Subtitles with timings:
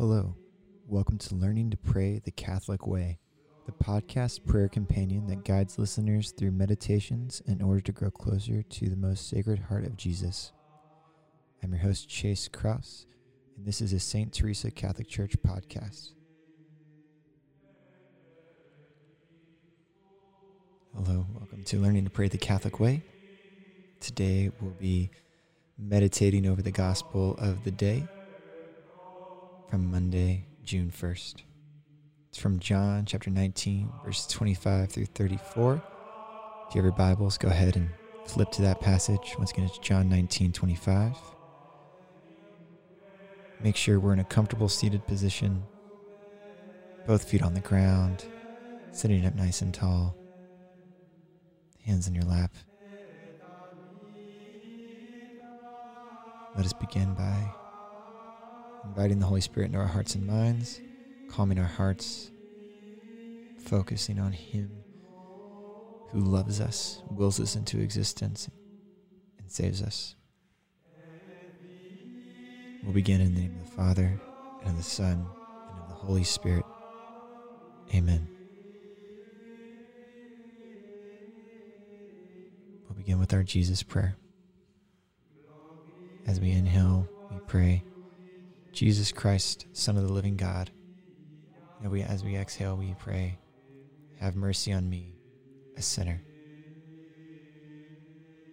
[0.00, 0.34] Hello,
[0.86, 3.18] welcome to Learning to Pray the Catholic Way,
[3.66, 8.88] the podcast prayer companion that guides listeners through meditations in order to grow closer to
[8.88, 10.52] the most sacred heart of Jesus.
[11.62, 13.04] I'm your host, Chase Kraus,
[13.58, 14.32] and this is a St.
[14.32, 16.12] Teresa Catholic Church podcast.
[20.94, 23.02] Hello, welcome to Learning to Pray the Catholic Way.
[24.00, 25.10] Today we'll be
[25.78, 28.08] meditating over the Gospel of the day
[29.70, 31.42] from Monday, June 1st.
[32.28, 35.74] It's from John chapter 19, verse 25 through 34.
[36.68, 37.88] If you have your Bibles, go ahead and
[38.26, 39.36] flip to that passage.
[39.38, 41.16] Once again, it's John 19, 25.
[43.62, 45.62] Make sure we're in a comfortable seated position,
[47.06, 48.24] both feet on the ground,
[48.90, 50.16] sitting up nice and tall,
[51.86, 52.56] hands in your lap.
[56.56, 57.59] Let us begin by
[58.84, 60.80] inviting the Holy Spirit into our hearts and minds,
[61.28, 62.30] calming our hearts,
[63.58, 64.70] focusing on Him
[66.10, 68.48] who loves us, wills us into existence,
[69.38, 70.16] and saves us.
[72.82, 74.20] We'll begin in the name of the Father,
[74.62, 75.26] and of the Son,
[75.70, 76.64] and of the Holy Spirit.
[77.94, 78.26] Amen.
[82.88, 84.16] We'll begin with our Jesus prayer.
[86.26, 87.84] As we inhale, we pray.
[88.72, 90.70] Jesus Christ, Son of the living God.
[91.82, 93.38] We, as we exhale, we pray,
[94.20, 95.14] Have mercy on me,
[95.76, 96.22] a sinner.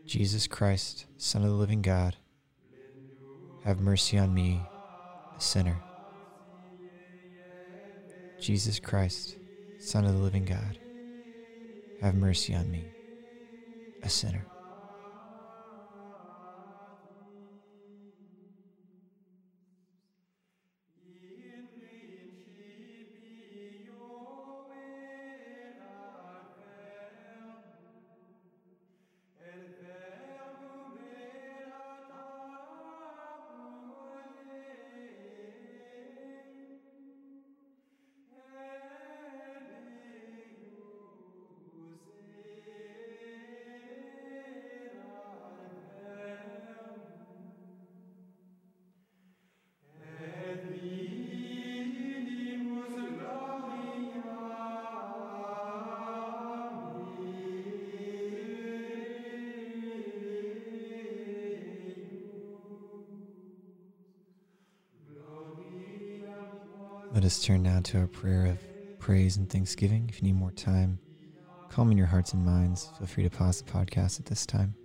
[0.06, 2.16] Jesus Christ, Son of the living God,
[3.66, 4.62] have mercy on me,
[5.36, 5.78] a sinner.
[8.40, 9.38] Jesus Christ,
[9.80, 10.80] Son of the living God,
[12.02, 12.86] have mercy on me,
[14.02, 14.46] a sinner.
[67.18, 68.60] Let us turn now to our prayer of
[69.00, 70.06] praise and thanksgiving.
[70.08, 71.00] If you need more time,
[71.68, 74.76] calm in your hearts and minds, feel free to pause the podcast at this time.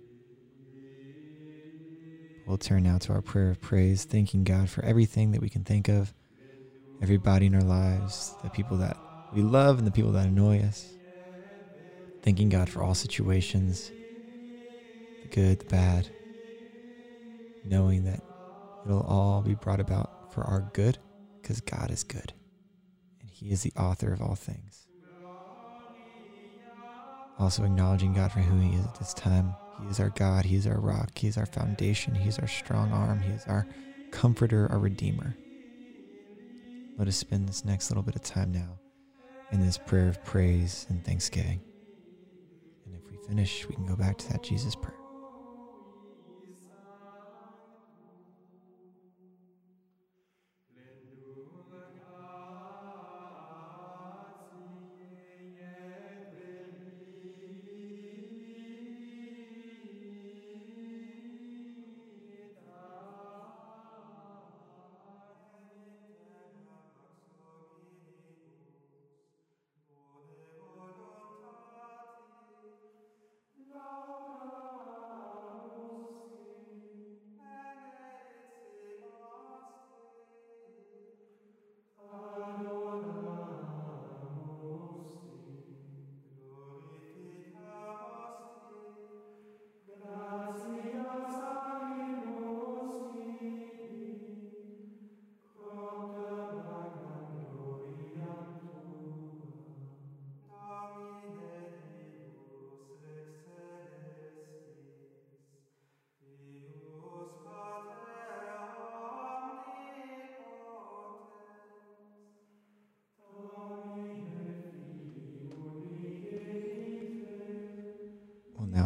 [2.47, 5.63] We'll turn now to our prayer of praise, thanking God for everything that we can
[5.63, 6.11] think of,
[7.03, 8.97] everybody in our lives, the people that
[9.31, 10.91] we love and the people that annoy us.
[12.23, 13.91] Thanking God for all situations,
[15.21, 16.09] the good, the bad,
[17.63, 18.23] knowing that
[18.87, 20.97] it'll all be brought about for our good
[21.43, 22.33] because God is good
[23.21, 24.87] and He is the author of all things.
[27.37, 29.53] Also, acknowledging God for who He is at this time.
[29.81, 32.47] He is our God, He is our rock, He is our foundation, He is our
[32.47, 33.67] strong arm, He is our
[34.11, 35.35] comforter, our redeemer.
[36.97, 38.79] Let us spend this next little bit of time now
[39.51, 41.59] in this prayer of praise and thanksgiving.
[42.85, 45.02] And if we finish, we can go back to that Jesus prayer.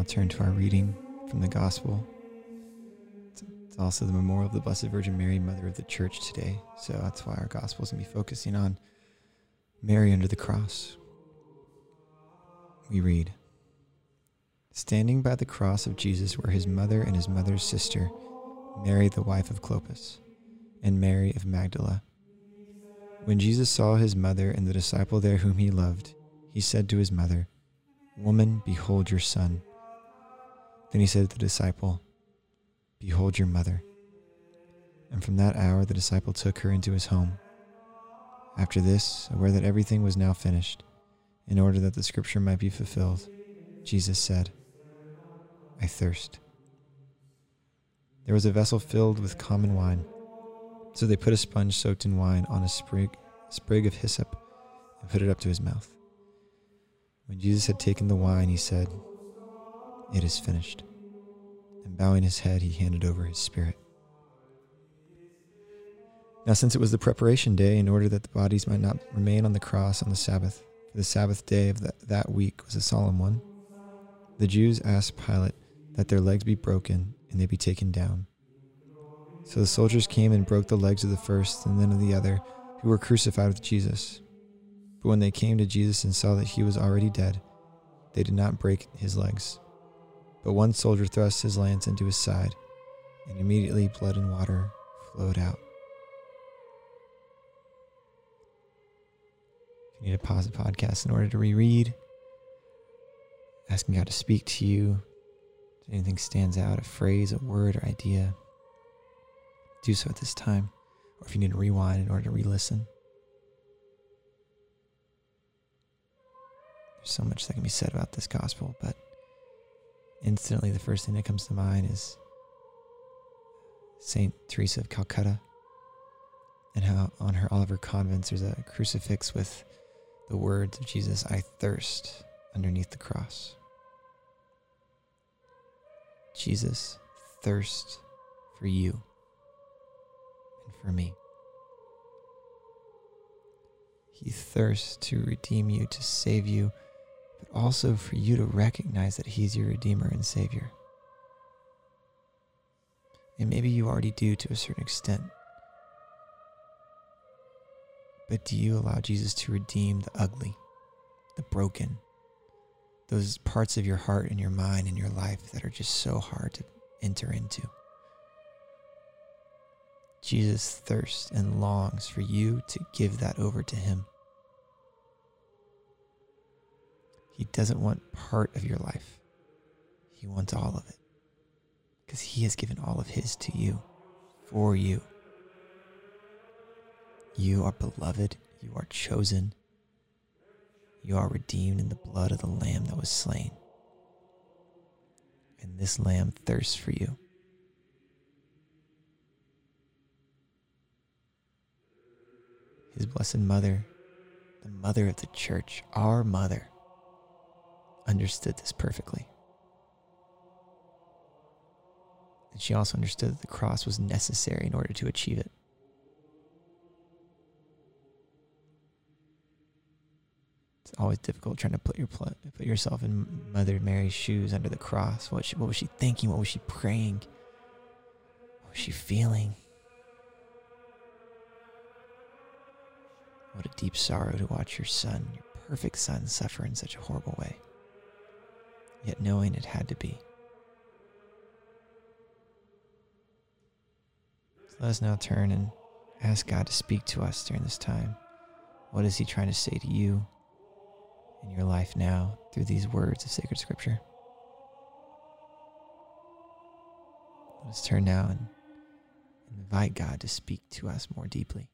[0.07, 0.95] Turn to our reading
[1.29, 2.05] from the Gospel.
[3.33, 6.59] It's also the memorial of the Blessed Virgin Mary, Mother of the Church, today.
[6.79, 8.79] So that's why our gospel is going to be focusing on
[9.83, 10.95] Mary under the cross.
[12.89, 13.33] We read
[14.71, 18.09] Standing by the cross of Jesus were his mother and his mother's sister,
[18.85, 20.19] Mary, the wife of Clopas,
[20.81, 22.01] and Mary of Magdala.
[23.25, 26.15] When Jesus saw his mother and the disciple there whom he loved,
[26.53, 27.49] he said to his mother,
[28.17, 29.61] Woman, behold your son.
[30.91, 32.01] Then he said to the disciple,
[32.99, 33.83] Behold your mother.
[35.11, 37.39] And from that hour the disciple took her into his home.
[38.57, 40.83] After this, aware that everything was now finished,
[41.47, 43.29] in order that the scripture might be fulfilled,
[43.83, 44.49] Jesus said,
[45.81, 46.39] I thirst.
[48.25, 50.03] There was a vessel filled with common wine.
[50.93, 53.15] So they put a sponge soaked in wine on a sprig,
[53.49, 54.35] sprig of hyssop
[55.01, 55.93] and put it up to his mouth.
[57.27, 58.87] When Jesus had taken the wine, he said,
[60.13, 60.83] It is finished.
[61.85, 63.77] And bowing his head, he handed over his spirit.
[66.45, 69.45] Now, since it was the preparation day, in order that the bodies might not remain
[69.45, 72.75] on the cross on the Sabbath, for the Sabbath day of that, that week was
[72.75, 73.41] a solemn one,
[74.39, 75.55] the Jews asked Pilate
[75.95, 78.27] that their legs be broken and they be taken down.
[79.43, 82.13] So the soldiers came and broke the legs of the first and then of the
[82.13, 82.39] other,
[82.81, 84.21] who were crucified with Jesus.
[85.01, 87.41] But when they came to Jesus and saw that he was already dead,
[88.13, 89.59] they did not break his legs.
[90.47, 92.55] But one soldier thrust his lance into his side,
[93.27, 94.71] and immediately blood and water
[95.11, 95.59] flowed out.
[99.99, 101.93] You need to pause the podcast in order to reread,
[103.69, 105.03] asking God to speak to you,
[105.85, 108.33] if anything stands out, a phrase, a word, or idea,
[109.83, 110.69] do so at this time.
[111.19, 112.87] Or if you need to rewind in order to re listen.
[116.99, 118.95] There's so much that can be said about this gospel, but
[120.23, 122.17] instantly the first thing that comes to mind is
[123.99, 125.39] Saint Teresa of Calcutta
[126.75, 129.65] and how on her Oliver convents there's a crucifix with
[130.29, 132.23] the words of Jesus, I thirst,
[132.53, 133.55] underneath the cross.
[136.35, 136.99] Jesus
[137.41, 137.97] thirsts
[138.59, 139.01] for you
[140.65, 141.13] and for me.
[144.13, 146.71] He thirsts to redeem you, to save you,
[147.57, 150.71] also for you to recognize that He's your Redeemer and Savior.
[153.39, 155.21] And maybe you already do to a certain extent.
[158.29, 160.55] But do you allow Jesus to redeem the ugly,
[161.35, 161.97] the broken,
[163.07, 166.19] those parts of your heart and your mind and your life that are just so
[166.19, 166.63] hard to
[167.01, 167.61] enter into?
[170.21, 174.05] Jesus thirsts and longs for you to give that over to Him.
[177.37, 179.19] He doesn't want part of your life,
[180.13, 180.97] He wants all of it
[182.05, 183.81] because He has given all of His to you,
[184.47, 185.01] for you.
[187.35, 188.37] You are beloved.
[188.61, 189.53] You are chosen.
[191.03, 193.51] You are redeemed in the blood of the Lamb that was slain.
[195.61, 197.15] And this Lamb thirsts for you.
[202.95, 203.85] His Blessed Mother,
[204.63, 206.67] the Mother of the Church, our Mother,
[208.07, 209.27] understood this perfectly.
[212.51, 215.51] And she also understood that the cross was necessary in order to achieve it.
[220.83, 222.33] It's always difficult trying to put your put
[222.65, 225.31] yourself in Mother Mary's shoes under the cross.
[225.31, 226.29] What she, what was she thinking?
[226.29, 227.21] What was she praying?
[228.61, 229.53] What was she feeling?
[233.53, 237.01] What a deep sorrow to watch your son, your perfect son, suffer in such a
[237.01, 237.57] horrible way.
[239.05, 240.17] Yet knowing it had to be.
[244.67, 245.69] So let us now turn and
[246.21, 248.15] ask God to speak to us during this time.
[248.91, 250.25] What is He trying to say to you?
[251.43, 253.99] in your life now through these words of sacred scripture.
[257.65, 258.47] Let's turn now and
[259.57, 261.69] invite God to speak to us more deeply.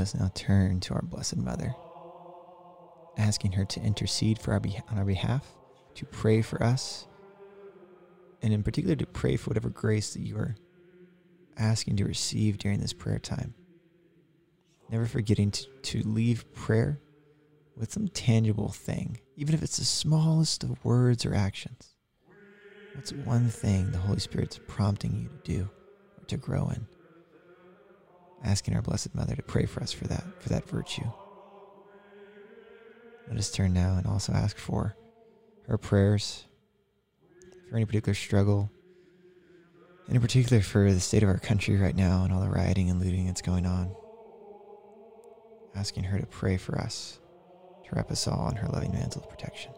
[0.00, 1.74] Let us now turn to our Blessed Mother,
[3.18, 5.46] asking her to intercede for our on our behalf,
[5.96, 7.06] to pray for us,
[8.40, 10.56] and in particular to pray for whatever grace that you are
[11.58, 13.52] asking to receive during this prayer time.
[14.88, 16.98] Never forgetting to, to leave prayer
[17.76, 21.94] with some tangible thing, even if it's the smallest of words or actions.
[22.94, 25.70] What's one thing the Holy Spirit's prompting you to do
[26.16, 26.86] or to grow in?
[28.42, 31.04] Asking our Blessed Mother to pray for us for that, for that virtue.
[33.28, 34.96] Let us turn now and also ask for
[35.68, 36.46] her prayers
[37.68, 38.70] for any particular struggle,
[40.06, 42.90] and in particular for the state of our country right now and all the rioting
[42.90, 43.94] and looting that's going on.
[45.76, 47.20] Asking her to pray for us,
[47.84, 49.72] to wrap us all in her loving mantle of protection.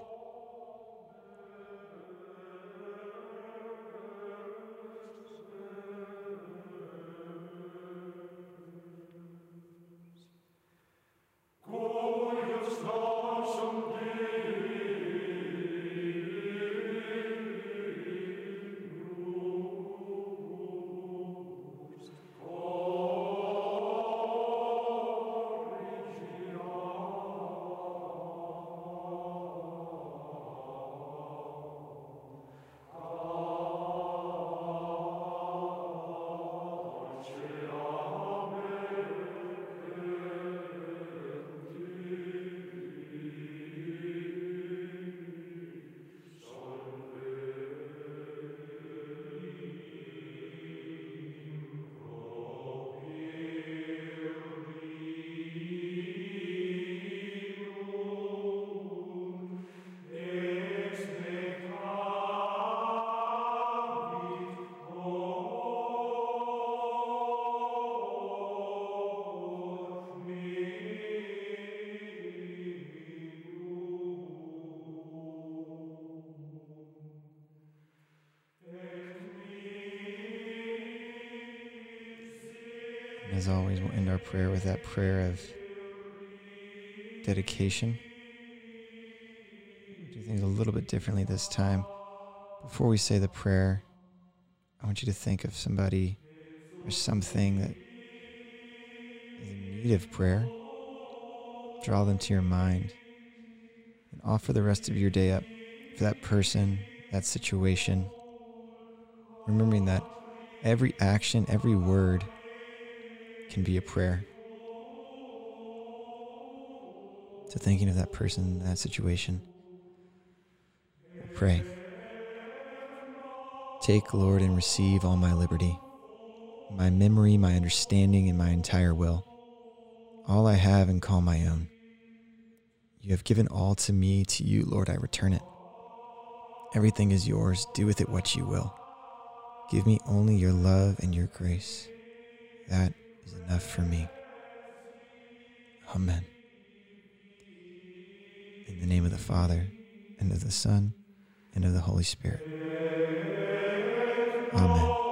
[84.12, 85.40] Our prayer with that prayer of
[87.24, 87.98] dedication.
[89.98, 91.86] We'll do things a little bit differently this time.
[92.62, 93.82] Before we say the prayer,
[94.82, 96.18] I want you to think of somebody
[96.84, 97.70] or something that
[99.40, 100.46] is in need of prayer.
[101.82, 102.92] Draw them to your mind
[104.12, 105.42] and offer the rest of your day up
[105.96, 106.78] for that person,
[107.12, 108.10] that situation.
[109.46, 110.04] Remembering that
[110.62, 112.24] every action, every word,
[113.52, 114.24] can be a prayer.
[117.48, 119.42] So, thinking of that person, that situation,
[121.34, 121.62] pray.
[123.82, 125.78] Take, Lord, and receive all my liberty,
[126.70, 129.26] my memory, my understanding, and my entire will,
[130.26, 131.68] all I have and call my own.
[133.02, 135.42] You have given all to me, to you, Lord, I return it.
[136.74, 138.72] Everything is yours, do with it what you will.
[139.70, 141.86] Give me only your love and your grace.
[142.68, 142.94] That
[143.24, 144.08] is enough for me.
[145.94, 146.24] Amen.
[148.66, 149.68] In the name of the Father,
[150.18, 150.94] and of the Son,
[151.54, 152.40] and of the Holy Spirit.
[154.54, 155.11] Amen.